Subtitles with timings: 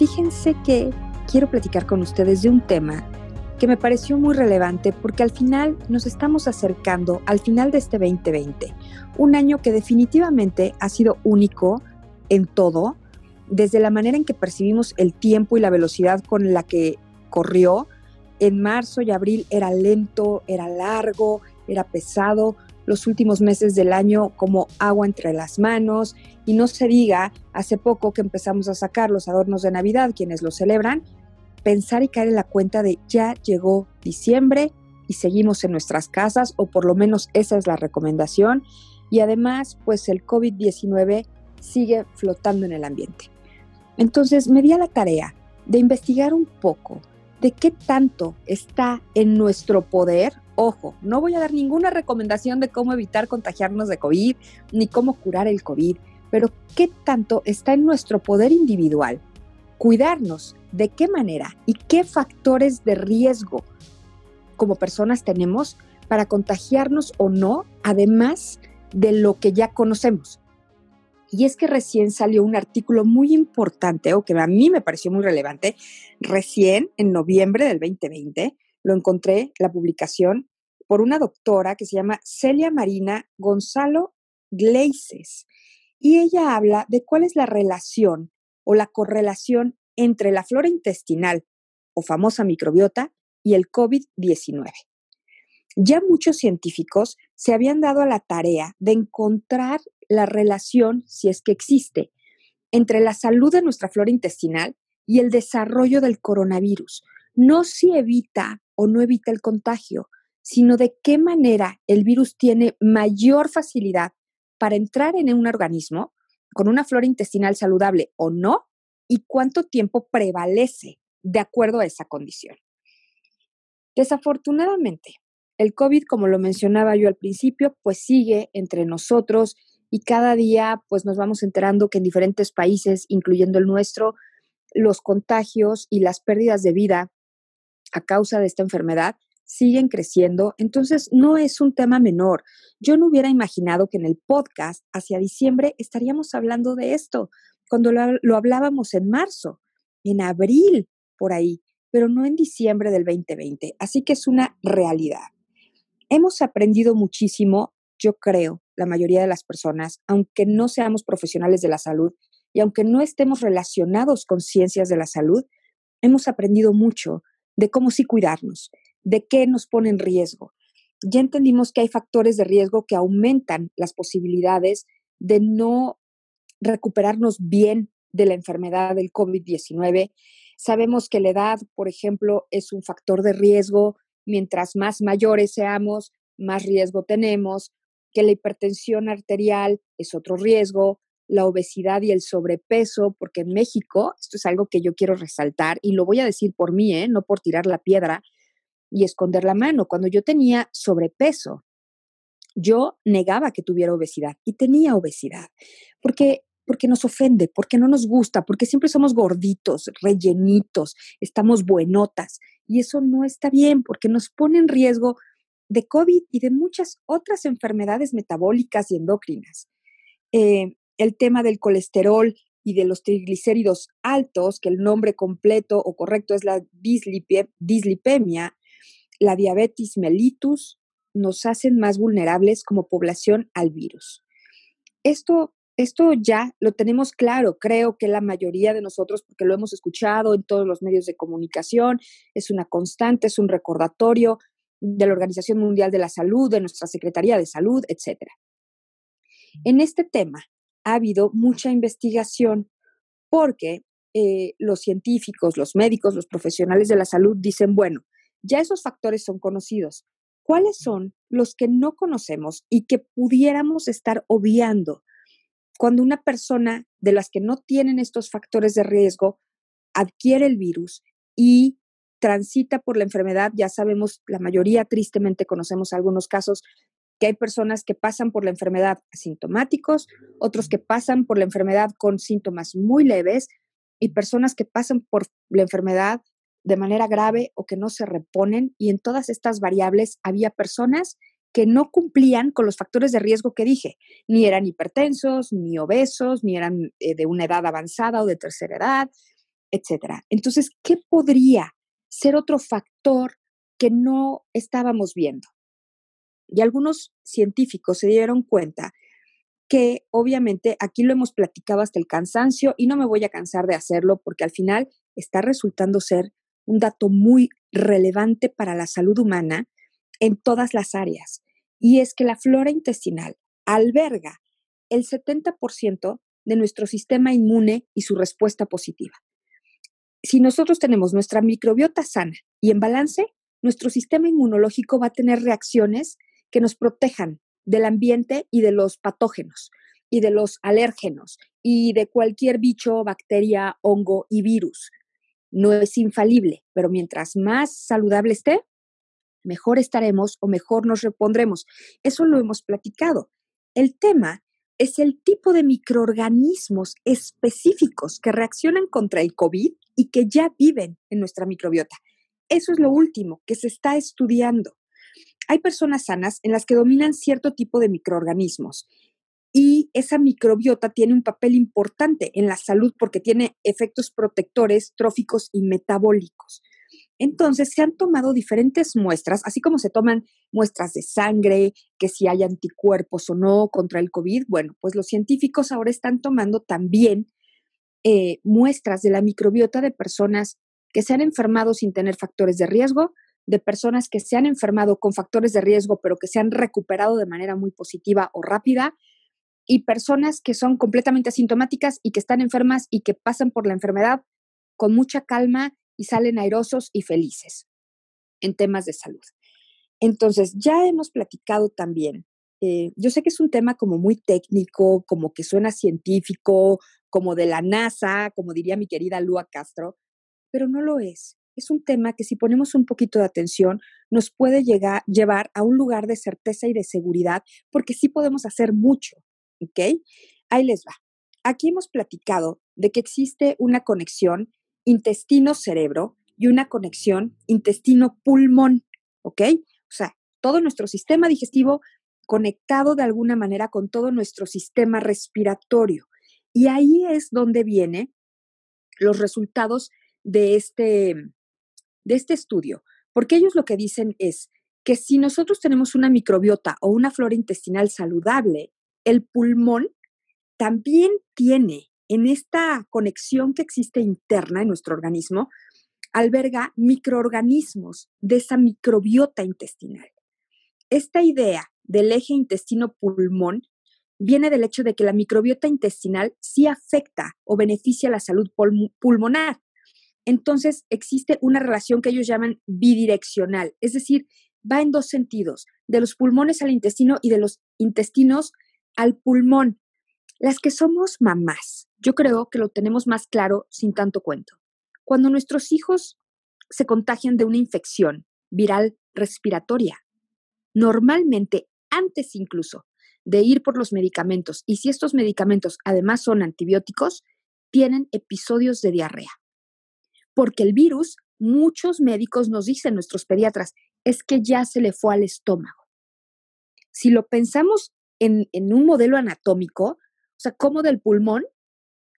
[0.00, 0.94] Fíjense que
[1.30, 3.06] quiero platicar con ustedes de un tema
[3.58, 7.98] que me pareció muy relevante porque al final nos estamos acercando al final de este
[7.98, 8.74] 2020,
[9.18, 11.82] un año que definitivamente ha sido único
[12.30, 12.96] en todo,
[13.50, 17.86] desde la manera en que percibimos el tiempo y la velocidad con la que corrió.
[18.38, 24.30] En marzo y abril era lento, era largo, era pesado, los últimos meses del año
[24.36, 26.16] como agua entre las manos
[26.46, 30.42] y no se diga, hace poco que empezamos a sacar los adornos de Navidad, quienes
[30.42, 31.02] lo celebran,
[31.62, 34.72] pensar y caer en la cuenta de ya llegó diciembre
[35.06, 38.62] y seguimos en nuestras casas, o por lo menos esa es la recomendación.
[39.10, 41.26] Y además, pues el COVID-19
[41.60, 43.26] sigue flotando en el ambiente.
[43.96, 45.34] Entonces me di a la tarea
[45.66, 47.00] de investigar un poco
[47.40, 52.68] de qué tanto está en nuestro poder Ojo, no voy a dar ninguna recomendación de
[52.68, 54.36] cómo evitar contagiarnos de COVID
[54.72, 55.96] ni cómo curar el COVID,
[56.30, 59.22] pero qué tanto está en nuestro poder individual
[59.78, 63.64] cuidarnos, de qué manera y qué factores de riesgo
[64.56, 68.60] como personas tenemos para contagiarnos o no, además
[68.92, 70.40] de lo que ya conocemos.
[71.30, 75.10] Y es que recién salió un artículo muy importante, o que a mí me pareció
[75.10, 75.74] muy relevante,
[76.20, 80.49] recién en noviembre del 2020, lo encontré, la publicación,
[80.90, 84.16] por una doctora que se llama Celia Marina Gonzalo
[84.50, 85.46] Gleises.
[86.00, 88.32] Y ella habla de cuál es la relación
[88.64, 91.46] o la correlación entre la flora intestinal
[91.94, 93.12] o famosa microbiota
[93.44, 94.72] y el COVID-19.
[95.76, 101.40] Ya muchos científicos se habían dado a la tarea de encontrar la relación, si es
[101.40, 102.10] que existe,
[102.72, 104.76] entre la salud de nuestra flora intestinal
[105.06, 107.04] y el desarrollo del coronavirus.
[107.36, 110.08] No si evita o no evita el contagio,
[110.42, 114.12] sino de qué manera el virus tiene mayor facilidad
[114.58, 116.14] para entrar en un organismo
[116.54, 118.66] con una flora intestinal saludable o no,
[119.10, 122.56] y cuánto tiempo prevalece de acuerdo a esa condición.
[123.96, 125.14] Desafortunadamente,
[125.58, 129.56] el COVID, como lo mencionaba yo al principio, pues sigue entre nosotros
[129.90, 134.14] y cada día pues nos vamos enterando que en diferentes países, incluyendo el nuestro,
[134.74, 137.12] los contagios y las pérdidas de vida
[137.92, 139.16] a causa de esta enfermedad
[139.50, 142.44] siguen creciendo, entonces no es un tema menor.
[142.78, 147.30] Yo no hubiera imaginado que en el podcast hacia diciembre estaríamos hablando de esto,
[147.68, 149.60] cuando lo, hablábamos en marzo,
[150.04, 150.88] en abril,
[151.18, 153.74] por ahí, pero no en diciembre del 2020.
[153.80, 155.32] Así que es una realidad.
[156.08, 161.68] Hemos aprendido muchísimo, yo creo, la mayoría de las personas, aunque no seamos profesionales de
[161.68, 162.12] la salud
[162.52, 165.44] y aunque no estemos relacionados con ciencias de la salud,
[166.02, 167.24] hemos aprendido mucho
[167.56, 168.70] de cómo sí cuidarnos
[169.04, 170.52] de qué nos pone en riesgo.
[171.02, 174.86] Ya entendimos que hay factores de riesgo que aumentan las posibilidades
[175.18, 175.98] de no
[176.60, 180.12] recuperarnos bien de la enfermedad del COVID-19.
[180.56, 183.96] Sabemos que la edad, por ejemplo, es un factor de riesgo.
[184.26, 187.72] Mientras más mayores seamos, más riesgo tenemos,
[188.12, 194.14] que la hipertensión arterial es otro riesgo, la obesidad y el sobrepeso, porque en México,
[194.20, 197.08] esto es algo que yo quiero resaltar y lo voy a decir por mí, ¿eh?
[197.08, 198.22] no por tirar la piedra,
[198.90, 199.86] y esconder la mano.
[199.86, 201.64] Cuando yo tenía sobrepeso,
[202.54, 205.48] yo negaba que tuviera obesidad y tenía obesidad,
[206.00, 212.38] porque porque nos ofende, porque no nos gusta, porque siempre somos gorditos, rellenitos, estamos buenotas.
[212.64, 215.16] Y eso no está bien, porque nos pone en riesgo
[215.68, 219.68] de COVID y de muchas otras enfermedades metabólicas y endocrinas.
[220.30, 225.96] Eh, el tema del colesterol y de los triglicéridos altos, que el nombre completo o
[225.96, 228.54] correcto es la dislipemia,
[229.20, 230.80] la diabetes mellitus
[231.14, 234.24] nos hacen más vulnerables como población al virus.
[235.04, 239.72] Esto, esto ya lo tenemos claro, creo que la mayoría de nosotros, porque lo hemos
[239.72, 241.98] escuchado en todos los medios de comunicación,
[242.34, 244.38] es una constante, es un recordatorio
[244.80, 248.18] de la Organización Mundial de la Salud, de nuestra Secretaría de Salud, etc.
[249.64, 250.44] En este tema
[250.84, 252.70] ha habido mucha investigación
[253.28, 253.84] porque
[254.14, 258.00] eh, los científicos, los médicos, los profesionales de la salud dicen, bueno,
[258.42, 260.06] ya esos factores son conocidos.
[260.42, 265.02] ¿Cuáles son los que no conocemos y que pudiéramos estar obviando
[265.78, 269.40] cuando una persona de las que no tienen estos factores de riesgo
[269.94, 271.02] adquiere el virus
[271.36, 271.78] y
[272.20, 273.50] transita por la enfermedad.
[273.54, 276.62] Ya sabemos, la mayoría tristemente conocemos algunos casos
[277.18, 280.06] que hay personas que pasan por la enfermedad asintomáticos,
[280.38, 283.48] otros que pasan por la enfermedad con síntomas muy leves
[283.98, 286.20] y personas que pasan por la enfermedad
[286.64, 288.74] de manera grave o que no se reponen.
[288.78, 291.16] Y en todas estas variables había personas
[291.52, 293.96] que no cumplían con los factores de riesgo que dije,
[294.28, 298.76] ni eran hipertensos, ni obesos, ni eran eh, de una edad avanzada o de tercera
[298.76, 299.10] edad,
[299.72, 300.22] etc.
[300.28, 301.74] Entonces, ¿qué podría
[302.08, 303.34] ser otro factor
[303.78, 305.48] que no estábamos viendo?
[306.48, 308.92] Y algunos científicos se dieron cuenta
[309.68, 313.66] que obviamente aquí lo hemos platicado hasta el cansancio y no me voy a cansar
[313.66, 316.32] de hacerlo porque al final está resultando ser
[316.70, 319.68] un dato muy relevante para la salud humana
[320.20, 321.42] en todas las áreas,
[321.80, 323.36] y es que la flora intestinal
[323.66, 324.40] alberga
[324.88, 329.14] el 70% de nuestro sistema inmune y su respuesta positiva.
[330.22, 333.26] Si nosotros tenemos nuestra microbiota sana y en balance,
[333.62, 336.18] nuestro sistema inmunológico va a tener reacciones
[336.52, 339.70] que nos protejan del ambiente y de los patógenos
[340.08, 344.90] y de los alérgenos y de cualquier bicho, bacteria, hongo y virus.
[345.50, 348.60] No es infalible, pero mientras más saludable esté,
[349.42, 351.66] mejor estaremos o mejor nos repondremos.
[352.02, 353.30] Eso lo hemos platicado.
[353.74, 354.42] El tema
[354.78, 360.96] es el tipo de microorganismos específicos que reaccionan contra el COVID y que ya viven
[361.10, 361.96] en nuestra microbiota.
[362.48, 364.76] Eso es lo último que se está estudiando.
[365.48, 368.88] Hay personas sanas en las que dominan cierto tipo de microorganismos
[369.52, 375.48] y esa microbiota tiene un papel importante en la salud porque tiene efectos protectores, tróficos
[375.52, 376.62] y metabólicos.
[377.18, 382.28] Entonces, se han tomado diferentes muestras, así como se toman muestras de sangre, que si
[382.28, 384.44] hay anticuerpos o no contra el COVID.
[384.48, 387.26] Bueno, pues los científicos ahora están tomando también
[388.04, 390.58] eh, muestras de la microbiota de personas
[390.92, 393.12] que se han enfermado sin tener factores de riesgo,
[393.46, 397.16] de personas que se han enfermado con factores de riesgo, pero que se han recuperado
[397.16, 398.94] de manera muy positiva o rápida,
[399.66, 403.72] y personas que son completamente asintomáticas y que están enfermas y que pasan por la
[403.72, 404.22] enfermedad
[404.76, 407.66] con mucha calma y salen airosos y felices
[408.40, 409.20] en temas de salud.
[410.00, 412.24] Entonces, ya hemos platicado también.
[412.62, 416.78] Eh, yo sé que es un tema como muy técnico, como que suena científico,
[417.10, 419.98] como de la NASA, como diría mi querida Lua Castro,
[420.50, 421.36] pero no lo es.
[421.56, 423.80] Es un tema que si ponemos un poquito de atención
[424.10, 428.46] nos puede llegar, llevar a un lugar de certeza y de seguridad, porque sí podemos
[428.46, 429.16] hacer mucho,
[429.60, 430.00] ¿ok?
[430.48, 430.94] Ahí les va.
[431.42, 434.52] Aquí hemos platicado de que existe una conexión
[434.84, 438.84] intestino-cerebro y una conexión intestino-pulmón,
[439.22, 439.42] ¿ok?
[439.52, 441.80] O sea, todo nuestro sistema digestivo
[442.26, 446.06] conectado de alguna manera con todo nuestro sistema respiratorio.
[446.52, 448.14] Y ahí es donde vienen
[448.98, 449.90] los resultados
[450.22, 451.14] de este,
[452.04, 454.50] de este estudio, porque ellos lo que dicen es
[454.84, 458.72] que si nosotros tenemos una microbiota o una flora intestinal saludable,
[459.04, 459.88] el pulmón
[460.56, 465.48] también tiene en esta conexión que existe interna en nuestro organismo,
[466.12, 470.10] alberga microorganismos de esa microbiota intestinal.
[470.90, 473.62] Esta idea del eje intestino-pulmón
[474.18, 478.50] viene del hecho de que la microbiota intestinal sí afecta o beneficia la salud
[478.98, 479.60] pulmonar.
[480.24, 484.26] Entonces existe una relación que ellos llaman bidireccional, es decir,
[484.70, 488.52] va en dos sentidos, de los pulmones al intestino y de los intestinos
[489.00, 489.80] al pulmón.
[490.38, 494.56] Las que somos mamás, yo creo que lo tenemos más claro sin tanto cuento.
[495.04, 496.18] Cuando nuestros hijos
[496.68, 499.98] se contagian de una infección viral respiratoria,
[500.74, 502.86] normalmente antes incluso
[503.24, 507.22] de ir por los medicamentos, y si estos medicamentos además son antibióticos,
[507.70, 509.30] tienen episodios de diarrea.
[510.34, 515.14] Porque el virus, muchos médicos nos dicen, nuestros pediatras, es que ya se le fue
[515.14, 515.86] al estómago.
[516.92, 519.98] Si lo pensamos en, en un modelo anatómico, o
[520.36, 521.44] sea, cómo del pulmón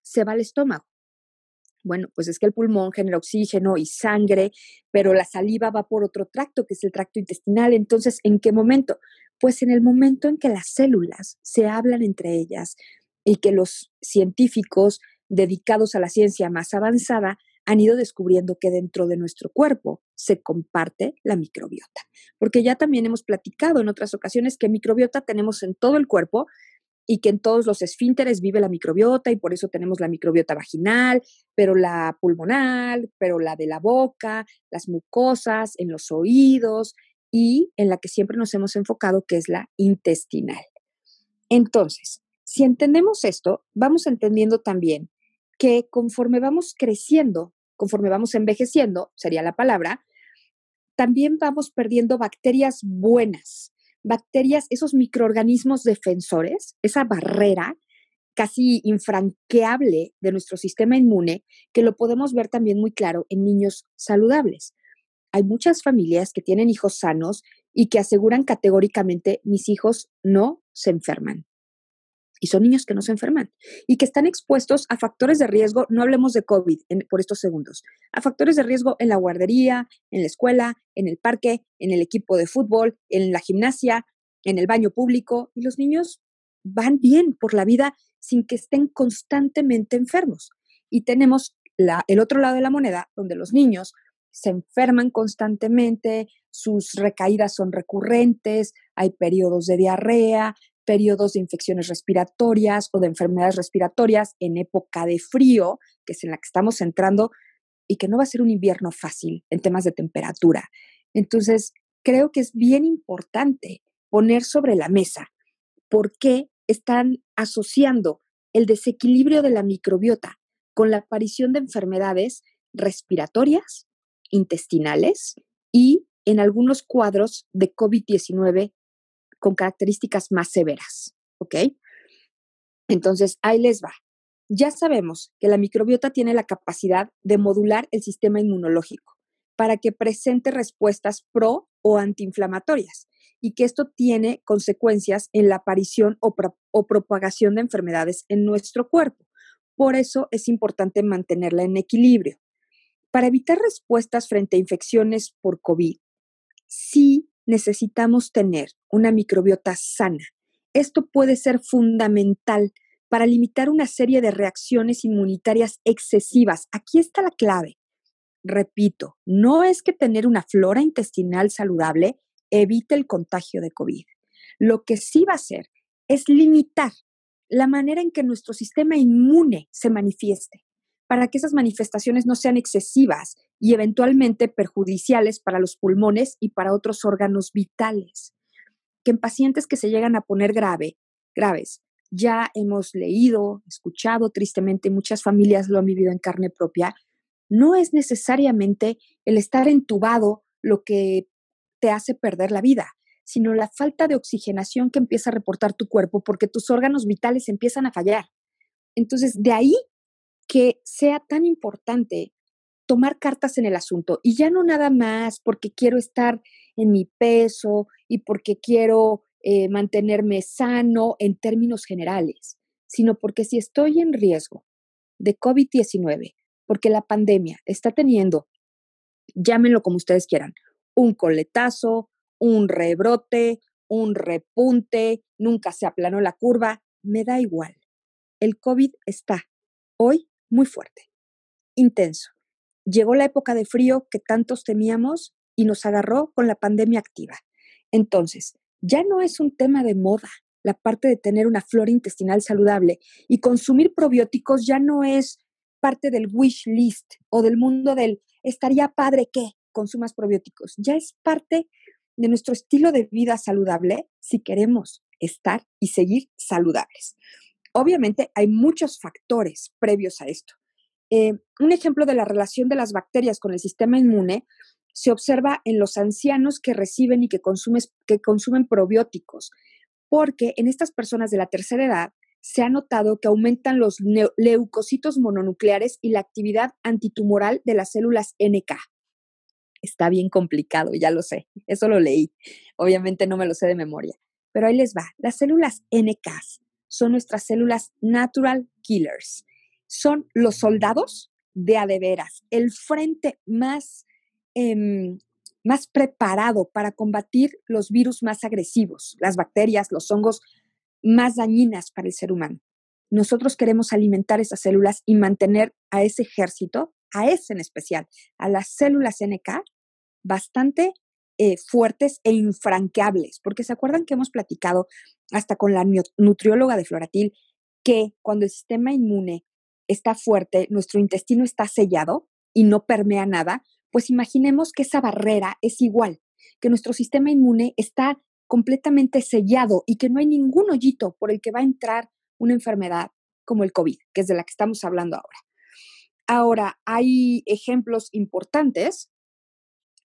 [0.02, 0.84] se va al estómago.
[1.84, 4.52] Bueno, pues es que el pulmón genera oxígeno y sangre,
[4.92, 7.72] pero la saliva va por otro tracto, que es el tracto intestinal.
[7.72, 8.98] Entonces, ¿en qué momento?
[9.40, 12.76] Pues en el momento en que las células se hablan entre ellas
[13.24, 19.06] y que los científicos dedicados a la ciencia más avanzada han ido descubriendo que dentro
[19.06, 22.02] de nuestro cuerpo se comparte la microbiota.
[22.38, 26.46] Porque ya también hemos platicado en otras ocasiones que microbiota tenemos en todo el cuerpo
[27.06, 30.54] y que en todos los esfínteres vive la microbiota y por eso tenemos la microbiota
[30.54, 31.22] vaginal,
[31.54, 36.94] pero la pulmonar, pero la de la boca, las mucosas, en los oídos
[37.30, 40.64] y en la que siempre nos hemos enfocado, que es la intestinal.
[41.48, 45.10] Entonces, si entendemos esto, vamos entendiendo también
[45.58, 50.04] que conforme vamos creciendo conforme vamos envejeciendo, sería la palabra,
[50.94, 53.72] también vamos perdiendo bacterias buenas,
[54.04, 57.76] bacterias, esos microorganismos defensores, esa barrera
[58.34, 63.88] casi infranqueable de nuestro sistema inmune, que lo podemos ver también muy claro en niños
[63.96, 64.74] saludables.
[65.32, 67.42] Hay muchas familias que tienen hijos sanos
[67.74, 71.46] y que aseguran categóricamente, mis hijos no se enferman.
[72.42, 73.52] Y son niños que no se enferman
[73.86, 77.84] y que están expuestos a factores de riesgo, no hablemos de COVID por estos segundos,
[78.10, 82.00] a factores de riesgo en la guardería, en la escuela, en el parque, en el
[82.00, 84.06] equipo de fútbol, en la gimnasia,
[84.42, 85.52] en el baño público.
[85.54, 86.20] Y los niños
[86.64, 90.50] van bien por la vida sin que estén constantemente enfermos.
[90.90, 93.92] Y tenemos la, el otro lado de la moneda, donde los niños
[94.32, 102.88] se enferman constantemente, sus recaídas son recurrentes, hay periodos de diarrea, periodos de infecciones respiratorias
[102.92, 107.30] o de enfermedades respiratorias en época de frío, que es en la que estamos entrando,
[107.88, 110.68] y que no va a ser un invierno fácil en temas de temperatura.
[111.14, 111.72] Entonces,
[112.02, 115.28] creo que es bien importante poner sobre la mesa
[115.88, 118.20] por qué están asociando
[118.52, 120.38] el desequilibrio de la microbiota
[120.74, 123.86] con la aparición de enfermedades respiratorias,
[124.30, 125.34] intestinales
[125.70, 128.72] y en algunos cuadros de COVID-19
[129.42, 131.16] con características más severas.
[131.38, 131.56] ¿Ok?
[132.88, 133.92] Entonces, ahí les va.
[134.48, 139.14] Ya sabemos que la microbiota tiene la capacidad de modular el sistema inmunológico
[139.56, 143.08] para que presente respuestas pro o antiinflamatorias
[143.40, 146.34] y que esto tiene consecuencias en la aparición o,
[146.70, 149.26] o propagación de enfermedades en nuestro cuerpo.
[149.74, 152.38] Por eso es importante mantenerla en equilibrio.
[153.10, 155.96] Para evitar respuestas frente a infecciones por COVID,
[156.68, 160.24] sí necesitamos tener una microbiota sana.
[160.72, 162.72] Esto puede ser fundamental
[163.08, 166.68] para limitar una serie de reacciones inmunitarias excesivas.
[166.72, 167.76] Aquí está la clave.
[168.42, 172.18] Repito, no es que tener una flora intestinal saludable
[172.50, 174.04] evite el contagio de COVID.
[174.58, 175.66] Lo que sí va a hacer
[176.08, 176.92] es limitar
[177.48, 180.64] la manera en que nuestro sistema inmune se manifieste,
[181.12, 186.72] para que esas manifestaciones no sean excesivas y eventualmente perjudiciales para los pulmones y para
[186.72, 188.32] otros órganos vitales.
[189.04, 190.96] Que en pacientes que se llegan a poner grave,
[191.36, 196.94] graves, ya hemos leído, escuchado tristemente, muchas familias lo han vivido en carne propia,
[197.50, 201.28] no es necesariamente el estar entubado lo que
[201.78, 202.88] te hace perder la vida,
[203.22, 207.50] sino la falta de oxigenación que empieza a reportar tu cuerpo porque tus órganos vitales
[207.50, 208.30] empiezan a fallar.
[208.94, 209.74] Entonces, de ahí
[210.48, 212.32] que sea tan importante
[212.86, 216.42] tomar cartas en el asunto y ya no nada más porque quiero estar
[216.76, 223.58] en mi peso y porque quiero eh, mantenerme sano en términos generales, sino porque si
[223.58, 224.64] estoy en riesgo
[225.18, 226.34] de COVID-19,
[226.66, 228.46] porque la pandemia está teniendo,
[229.34, 230.54] llámenlo como ustedes quieran,
[230.94, 237.76] un coletazo, un rebrote, un repunte, nunca se aplanó la curva, me da igual.
[238.40, 239.42] El COVID está
[239.96, 241.10] hoy muy fuerte,
[241.74, 242.30] intenso.
[242.84, 247.38] Llegó la época de frío que tantos temíamos y nos agarró con la pandemia activa.
[247.90, 250.28] Entonces, ya no es un tema de moda
[250.62, 255.38] la parte de tener una flora intestinal saludable y consumir probióticos ya no es
[255.80, 260.74] parte del wish list o del mundo del estaría padre que consumas probióticos.
[260.76, 261.68] Ya es parte
[262.16, 267.16] de nuestro estilo de vida saludable si queremos estar y seguir saludables.
[267.72, 270.54] Obviamente hay muchos factores previos a esto.
[271.10, 274.46] Eh, un ejemplo de la relación de las bacterias con el sistema inmune
[274.94, 277.40] se observa en los ancianos que reciben y que,
[278.06, 279.50] que consumen probióticos,
[280.08, 283.98] porque en estas personas de la tercera edad se ha notado que aumentan los
[284.36, 288.72] leucocitos mononucleares y la actividad antitumoral de las células NK
[289.82, 292.32] está bien complicado, ya lo sé, eso lo leí,
[292.76, 294.14] obviamente no me lo sé de memoria,
[294.52, 296.28] pero ahí les va, las células NK
[296.92, 299.46] son nuestras células natural killers,
[299.86, 304.04] son los soldados de adeveras, el frente más,
[304.54, 305.18] em,
[305.64, 310.42] más preparado para combatir los virus más agresivos, las bacterias, los hongos
[311.02, 312.60] más dañinas para el ser humano.
[313.10, 318.06] Nosotros queremos alimentar esas células y mantener a ese ejército a ese en especial,
[318.38, 319.62] a las células NK,
[320.22, 320.92] bastante
[321.38, 324.86] eh, fuertes e infranqueables, porque se acuerdan que hemos platicado
[325.30, 325.84] hasta con la
[326.16, 327.32] nutrióloga de Floratil
[327.82, 329.44] que cuando el sistema inmune
[329.88, 335.58] está fuerte, nuestro intestino está sellado y no permea nada, pues imaginemos que esa barrera
[335.62, 336.20] es igual,
[336.60, 341.40] que nuestro sistema inmune está completamente sellado y que no hay ningún hoyito por el
[341.40, 343.10] que va a entrar una enfermedad
[343.44, 345.38] como el COVID, que es de la que estamos hablando ahora.
[346.26, 349.10] Ahora, hay ejemplos importantes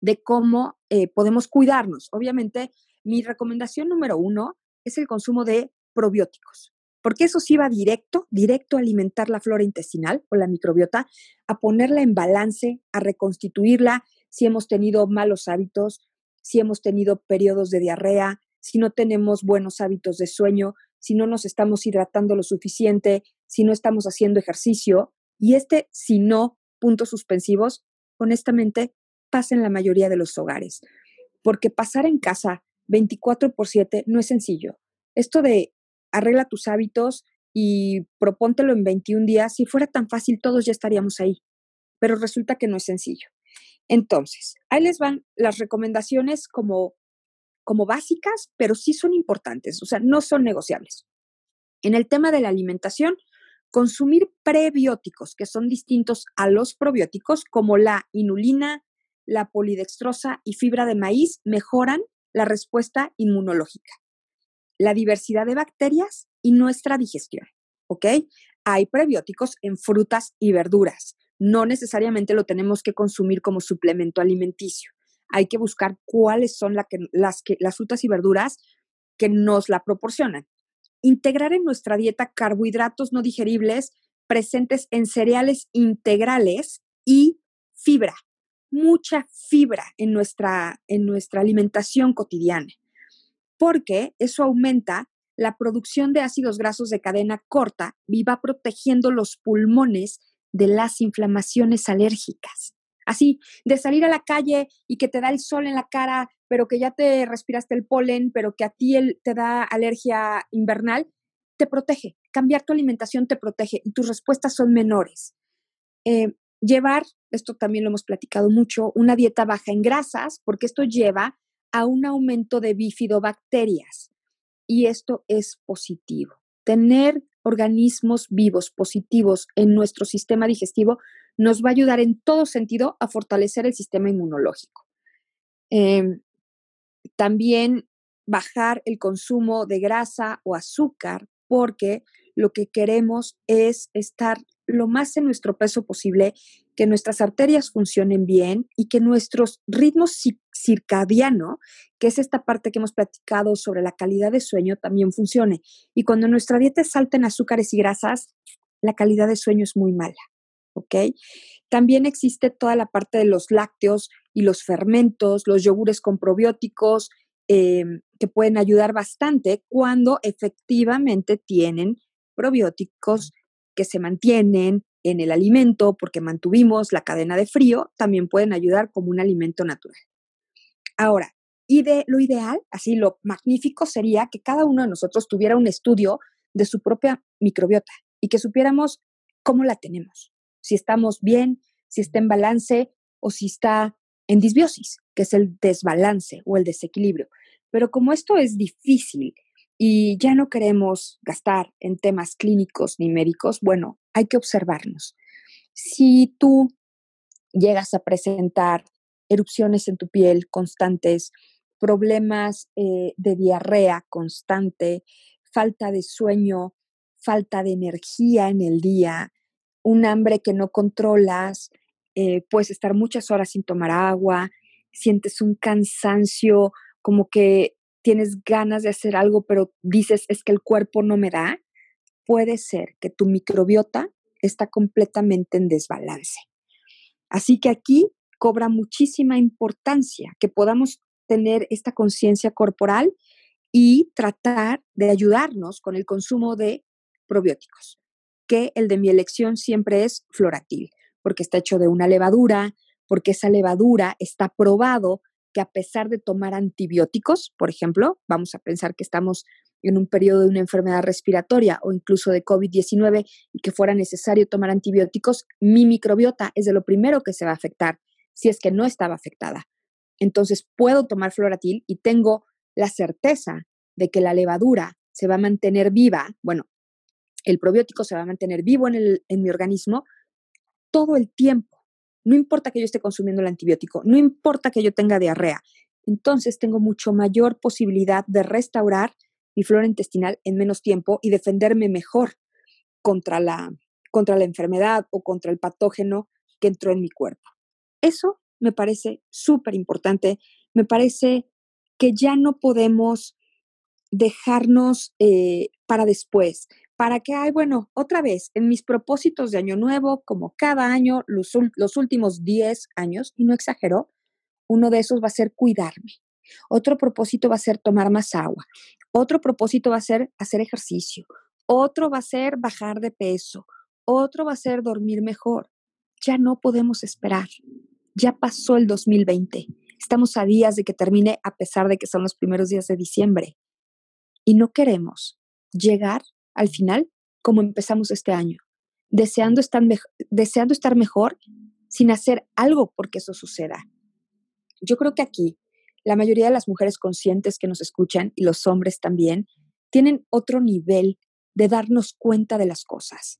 [0.05, 2.09] de cómo eh, podemos cuidarnos.
[2.11, 2.71] Obviamente,
[3.03, 8.77] mi recomendación número uno es el consumo de probióticos, porque eso sí va directo, directo
[8.77, 11.07] a alimentar la flora intestinal o la microbiota,
[11.47, 16.07] a ponerla en balance, a reconstituirla si hemos tenido malos hábitos,
[16.43, 21.25] si hemos tenido periodos de diarrea, si no tenemos buenos hábitos de sueño, si no
[21.25, 25.13] nos estamos hidratando lo suficiente, si no estamos haciendo ejercicio.
[25.39, 27.83] Y este, si no, puntos suspensivos,
[28.19, 28.93] honestamente,
[29.35, 30.79] pasa en la mayoría de los hogares.
[31.43, 34.79] Porque pasar en casa 24 por 7 no es sencillo.
[35.13, 35.73] Esto de
[36.13, 41.19] arregla tus hábitos y propóntelo en 21 días, si fuera tan fácil, todos ya estaríamos
[41.19, 41.41] ahí.
[41.99, 43.27] Pero resulta que no es sencillo.
[43.89, 46.93] Entonces, ahí les van las recomendaciones como
[47.65, 51.05] como básicas, pero sí son importantes, o sea, no son negociables.
[51.81, 53.17] En el tema de la alimentación,
[53.71, 58.85] consumir prebióticos, que son distintos a los probióticos, como la inulina,
[59.25, 62.01] la polidextrosa y fibra de maíz, mejoran
[62.33, 63.93] la respuesta inmunológica,
[64.77, 67.47] la diversidad de bacterias y nuestra digestión.
[68.67, 71.15] Hay prebióticos en frutas y verduras.
[71.39, 74.95] No necesariamente lo tenemos que consumir como suplemento alimenticio
[75.29, 76.85] hay que buscar cuáles son las,
[77.59, 78.57] las frutas y verduras
[79.17, 80.47] que nos la proporcionan.
[81.01, 83.91] Integrar en nuestra dieta carbohidratos no digeribles
[84.27, 87.39] presentes en cereales integrales y
[87.73, 88.15] fibra,
[88.75, 92.67] mucha fibra en nuestra, en nuestra alimentación cotidiana,
[93.57, 99.37] porque eso aumenta la producción de ácidos grasos de cadena corta y va protegiendo los
[99.37, 100.19] pulmones
[100.53, 102.73] de las inflamaciones alérgicas.
[103.05, 106.29] Así, de salir a la calle y que te da el sol en la cara,
[106.47, 111.07] pero que ya te respiraste el polen, pero que a ti te da alergia invernal,
[111.57, 112.17] te protege.
[112.31, 115.35] Cambiar tu alimentación te protege y tus respuestas son menores.
[116.05, 117.03] Eh, llevar,
[117.35, 121.37] esto también lo hemos platicado mucho, una dieta baja en grasas, porque esto lleva
[121.71, 124.11] a un aumento de bifidobacterias
[124.67, 126.35] y esto es positivo.
[126.63, 130.97] Tener organismos vivos positivos en nuestro sistema digestivo
[131.37, 134.87] nos va a ayudar en todo sentido a fortalecer el sistema inmunológico.
[135.69, 136.21] Em,
[137.15, 137.87] también
[138.25, 142.03] bajar el consumo de grasa o azúcar porque
[142.35, 146.33] lo que queremos es estar lo más en nuestro peso posible,
[146.75, 150.21] que nuestras arterias funcionen bien y que nuestros ritmos
[150.53, 151.59] circadiano,
[151.99, 155.61] que es esta parte que hemos platicado sobre la calidad de sueño, también funcione.
[155.93, 158.27] Y cuando nuestra dieta es alta en azúcares y grasas,
[158.81, 160.15] la calidad de sueño es muy mala.
[160.75, 160.95] ¿ok?
[161.69, 167.09] También existe toda la parte de los lácteos y los fermentos, los yogures con probióticos,
[167.47, 171.97] em, que pueden ayudar bastante cuando efectivamente tienen
[172.35, 173.33] probióticos
[173.75, 178.91] que se mantienen en el alimento porque mantuvimos la cadena de frío, también pueden ayudar
[178.91, 179.97] como un alimento natural.
[180.97, 181.35] Ahora,
[181.67, 185.67] y de lo ideal, así lo magnífico sería que cada uno de nosotros tuviera un
[185.67, 186.19] estudio
[186.53, 187.91] de su propia microbiota
[188.21, 189.01] y que supiéramos
[189.43, 190.31] cómo la tenemos
[190.65, 193.95] si estamos bien, si está en balance o si está
[194.27, 197.27] en disbiosis, que es el desbalance o el desequilibrio.
[197.69, 199.35] Pero como esto es difícil
[199.77, 205.15] y ya no queremos gastar en temas clínicos ni médicos, bueno, hay que observarnos.
[205.73, 206.69] Si tú
[207.51, 208.85] llegas a presentar
[209.29, 211.31] erupciones en tu piel constantes,
[211.79, 215.03] problemas eh, de diarrea constante,
[215.51, 216.73] falta de sueño,
[217.17, 219.33] falta de energía en el día,
[219.83, 221.69] un hambre que no controlas,
[222.15, 224.49] eh, puedes estar muchas horas sin tomar agua,
[224.91, 227.75] sientes un cansancio, como que
[228.05, 231.59] tienes ganas de hacer algo, pero dices es que el cuerpo no me da,
[232.23, 234.11] puede ser que tu microbiota
[234.43, 236.39] está completamente en desbalance.
[237.29, 243.11] Así que aquí cobra muchísima importancia que podamos tener esta conciencia corporal
[243.71, 246.85] y tratar de ayudarnos con el consumo de
[247.25, 247.99] probióticos
[248.47, 250.91] que el de mi elección siempre es floratil,
[251.23, 252.75] porque está hecho de una levadura,
[253.07, 255.23] porque esa levadura está probado
[255.55, 259.45] que a pesar de tomar antibióticos, por ejemplo, vamos a pensar que estamos
[259.81, 264.47] en un periodo de una enfermedad respiratoria o incluso de COVID-19 y que fuera necesario
[264.47, 267.99] tomar antibióticos, mi microbiota es de lo primero que se va a afectar
[268.33, 269.63] si es que no estaba afectada.
[270.19, 272.43] Entonces puedo tomar floratil y tengo
[272.75, 273.61] la certeza
[273.95, 276.67] de que la levadura se va a mantener viva, bueno,
[277.45, 280.03] el probiótico se va a mantener vivo en, mi organismo
[280.91, 281.74] todo el tiempo.
[282.25, 285.61] No importa que yo esté consumiendo el antibiótico, no importa que yo tenga diarrea.
[286.05, 289.15] Entonces tengo mucho mayor posibilidad de restaurar
[289.55, 292.33] mi flora intestinal en menos tiempo y defenderme mejor
[293.01, 293.71] contra la,
[294.11, 296.27] contra la enfermedad o contra el patógeno
[296.59, 297.49] que entró en mi cuerpo.
[298.01, 300.39] Eso me parece súper importante.
[300.73, 301.47] Me parece
[301.97, 303.37] que ya no podemos
[304.11, 309.75] dejarnos eh, para después, para que, ay, bueno, otra vez, en mis propósitos de año
[309.75, 314.11] nuevo, como cada año, los, los últimos 10 años, y no exagero,
[314.67, 316.13] uno de esos va a ser cuidarme.
[316.69, 318.65] Otro propósito va a ser tomar más agua.
[319.11, 321.25] Otro propósito va a ser hacer ejercicio.
[321.65, 323.65] Otro va a ser bajar de peso.
[324.05, 325.69] Otro va a ser dormir mejor.
[326.25, 327.47] Ya no podemos esperar.
[328.13, 329.67] Ya pasó el 2020.
[329.99, 332.95] Estamos a días de que termine a pesar de que son los primeros días de
[332.95, 333.57] diciembre.
[334.43, 335.39] Y no queremos
[335.71, 336.21] llegar
[336.55, 337.09] al final
[337.41, 338.57] como empezamos este año,
[339.09, 339.83] deseando estar,
[340.31, 341.37] deseando estar mejor
[341.89, 343.83] sin hacer algo porque eso suceda.
[344.81, 345.57] Yo creo que aquí
[346.03, 349.47] la mayoría de las mujeres conscientes que nos escuchan y los hombres también
[349.91, 351.17] tienen otro nivel
[351.53, 353.39] de darnos cuenta de las cosas.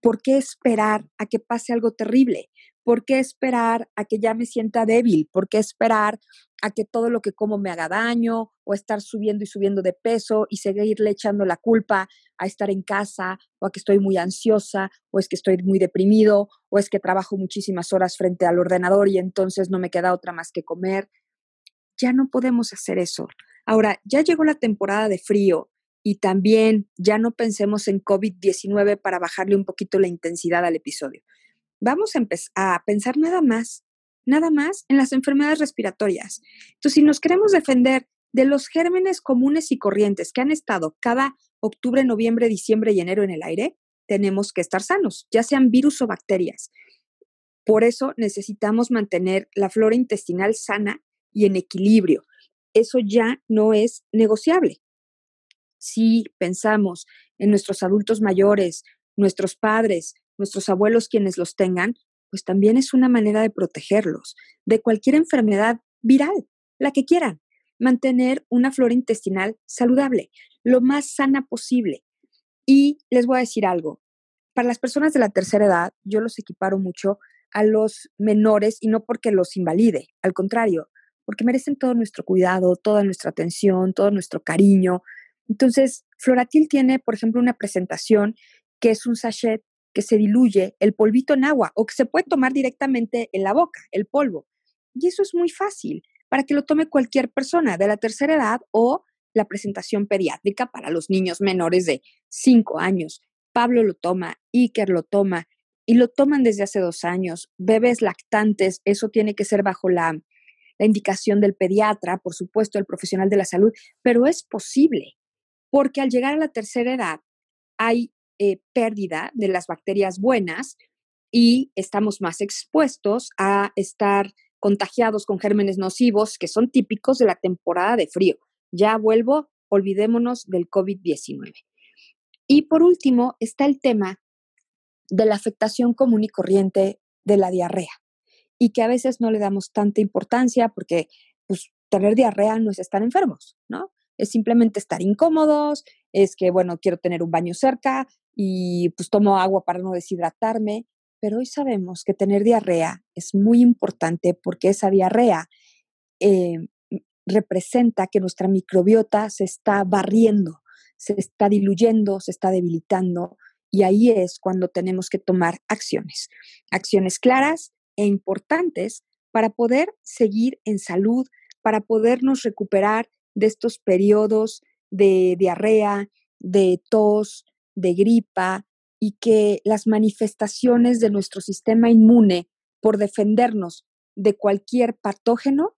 [0.00, 2.48] ¿Por qué esperar a que pase algo terrible?
[2.82, 5.28] ¿Por qué esperar a que ya me sienta débil?
[5.32, 6.18] ¿Por qué esperar
[6.62, 9.92] a que todo lo que como me haga daño o estar subiendo y subiendo de
[9.92, 14.16] peso y seguirle echando la culpa a estar en casa o a que estoy muy
[14.16, 18.58] ansiosa o es que estoy muy deprimido o es que trabajo muchísimas horas frente al
[18.58, 21.08] ordenador y entonces no me queda otra más que comer?
[21.96, 23.28] Ya no podemos hacer eso.
[23.66, 25.70] Ahora, ya llegó la temporada de frío
[26.02, 31.22] y también ya no pensemos en COVID-19 para bajarle un poquito la intensidad al episodio.
[31.80, 32.12] Vamos
[32.54, 33.84] a, pensar nada más,
[34.26, 36.42] nada más en las enfermedades respiratorias.
[36.74, 41.36] Entonces, si nos queremos defender de los gérmenes comunes y corrientes que han estado cada
[41.60, 46.00] octubre, noviembre, diciembre y enero en el aire, tenemos que estar sanos, ya sean virus
[46.02, 46.70] o bacterias.
[47.64, 52.24] Por eso necesitamos mantener la flora intestinal sana y en equilibrio.
[52.74, 54.80] Eso ya no es negociable
[55.80, 57.06] si pensamos
[57.38, 58.84] en nuestros adultos mayores,
[59.16, 61.94] nuestros padres, nuestros abuelos quienes los tengan,
[62.30, 66.48] pues también es una manera de protegerlos de cualquier enfermedad viral,
[66.78, 67.40] la que quieran.
[67.78, 70.30] Mantener una flora intestinal saludable,
[70.64, 72.04] lo más sana posible.
[72.66, 74.00] Y les voy a decir algo,
[74.54, 77.18] para las personas de la tercera edad, yo los equiparo mucho
[77.52, 80.88] a los menores y no porque los invalide, al contrario,
[81.24, 85.02] porque merecen todo nuestro cuidado, toda nuestra atención, todo nuestro cariño,
[85.50, 88.36] entonces, Floratil tiene, por ejemplo, una presentación
[88.80, 92.24] que es un sachet que se diluye el polvito en agua o que se puede
[92.24, 94.46] tomar directamente en la boca, el polvo.
[94.94, 98.60] Y eso es muy fácil para que lo tome cualquier persona de la tercera edad
[98.70, 103.22] o la presentación pediátrica para los niños menores de 5 años.
[103.52, 105.48] Pablo lo toma, Iker lo toma
[105.86, 107.50] y lo toman desde hace dos años.
[107.58, 110.20] Bebés lactantes, eso tiene que ser bajo la,
[110.78, 113.72] la indicación del pediatra, por supuesto, el profesional de la salud,
[114.02, 115.16] pero es posible
[115.70, 117.20] porque al llegar a la tercera edad
[117.78, 120.78] hay eh, pérdida de las bacterias buenas
[121.30, 127.34] y estamos más expuestos a estar contagiados con gérmenes nocivos que son típicos de la
[127.34, 128.36] temporada de frío.
[128.72, 131.52] Ya vuelvo, olvidémonos del COVID-19.
[132.46, 134.22] Y por último está el tema
[135.10, 137.92] de la afectación común y corriente de la diarrea
[138.58, 141.08] y que a veces no le damos tanta importancia porque
[141.46, 143.92] pues, tener diarrea no es estar enfermos, ¿no?
[144.20, 149.38] Es simplemente estar incómodos, es que, bueno, quiero tener un baño cerca y pues tomo
[149.38, 150.86] agua para no deshidratarme,
[151.20, 155.48] pero hoy sabemos que tener diarrea es muy importante porque esa diarrea
[156.20, 156.58] eh,
[157.26, 160.60] representa que nuestra microbiota se está barriendo,
[160.96, 163.36] se está diluyendo, se está debilitando
[163.70, 166.28] y ahí es cuando tenemos que tomar acciones,
[166.70, 171.26] acciones claras e importantes para poder seguir en salud,
[171.62, 178.66] para podernos recuperar de estos periodos de diarrea, de tos, de gripa
[178.98, 182.48] y que las manifestaciones de nuestro sistema inmune
[182.80, 185.76] por defendernos de cualquier patógeno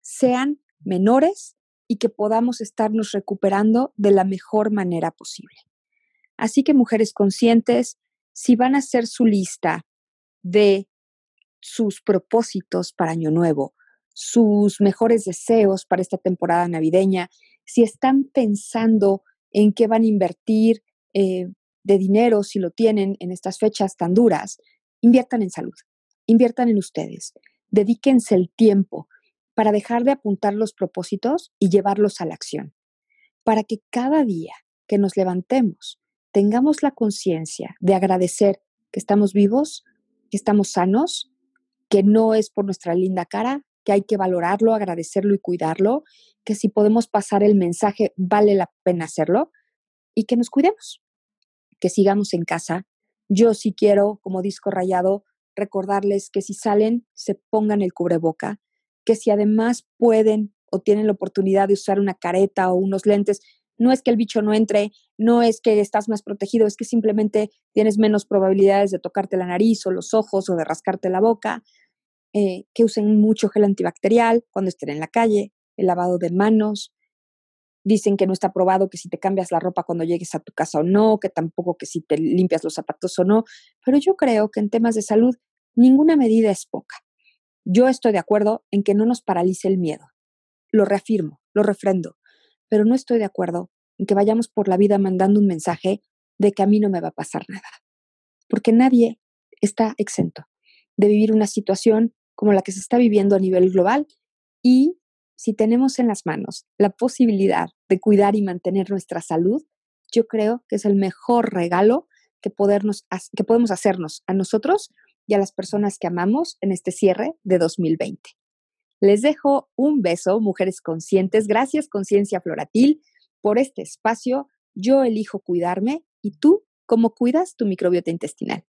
[0.00, 1.56] sean menores
[1.88, 5.56] y que podamos estarnos recuperando de la mejor manera posible.
[6.36, 7.98] Así que mujeres conscientes,
[8.32, 9.86] si van a hacer su lista
[10.42, 10.88] de
[11.60, 13.74] sus propósitos para Año Nuevo,
[14.14, 17.30] sus mejores deseos para esta temporada navideña,
[17.64, 20.82] si están pensando en qué van a invertir
[21.14, 21.46] eh,
[21.84, 24.58] de dinero, si lo tienen en estas fechas tan duras,
[25.00, 25.74] inviertan en salud,
[26.26, 27.32] inviertan en ustedes,
[27.70, 29.08] dedíquense el tiempo
[29.54, 32.74] para dejar de apuntar los propósitos y llevarlos a la acción,
[33.44, 34.54] para que cada día
[34.86, 36.00] que nos levantemos
[36.32, 39.84] tengamos la conciencia de agradecer que estamos vivos,
[40.30, 41.30] que estamos sanos,
[41.88, 46.04] que no es por nuestra linda cara, que hay que valorarlo, agradecerlo y cuidarlo,
[46.44, 49.50] que si podemos pasar el mensaje, vale la pena hacerlo
[50.14, 51.02] y que nos cuidemos,
[51.80, 52.86] que sigamos en casa,
[53.28, 55.24] Yo sí quiero, como disco rayado,
[55.56, 58.60] recordarles que si salen, se pongan el cubreboca,
[59.06, 63.40] que si además pueden o tienen la oportunidad de usar una careta o unos lentes,
[63.78, 66.84] no es que el bicho no entre, no es que estás más protegido, es que
[66.84, 71.20] simplemente tienes menos probabilidades de tocarte la nariz o los ojos o de rascarte la
[71.20, 71.62] boca,
[72.32, 76.92] eh, que usen mucho gel antibacterial cuando estén en la calle, el lavado de manos.
[77.84, 80.52] Dicen que no está probado que si te cambias la ropa cuando llegues a tu
[80.52, 83.44] casa o no, que tampoco que si te limpias los zapatos o no,
[83.84, 85.34] pero yo creo que en temas de salud
[85.74, 86.96] ninguna medida es poca.
[87.64, 90.06] Yo estoy de acuerdo en que no nos paralice el miedo.
[90.70, 92.16] Lo reafirmo, lo refrendo
[92.72, 96.00] pero no estoy de acuerdo en que vayamos por la vida mandando un mensaje
[96.38, 97.68] de que a mí no me va a pasar nada.
[98.48, 99.20] Porque nadie
[99.60, 100.44] está exento
[100.96, 104.06] de vivir una situación como la que se está viviendo a nivel global
[104.62, 104.98] y
[105.36, 109.62] si tenemos en las manos la posibilidad de cuidar y mantener nuestra salud,
[110.12, 112.06] yo creo que es el mejor regalo
[112.40, 114.92] que, podernos, que podemos hacernos a nosotros
[115.26, 118.20] y a las personas que amamos en este cierre de 2020.
[119.00, 121.48] Les dejo un beso, mujeres conscientes.
[121.48, 123.02] Gracias, Conciencia Floratil,
[123.40, 124.48] por este espacio.
[124.74, 128.64] Yo elijo cuidarme y tú, ¿cómo cuidas tu microbiota intestinal?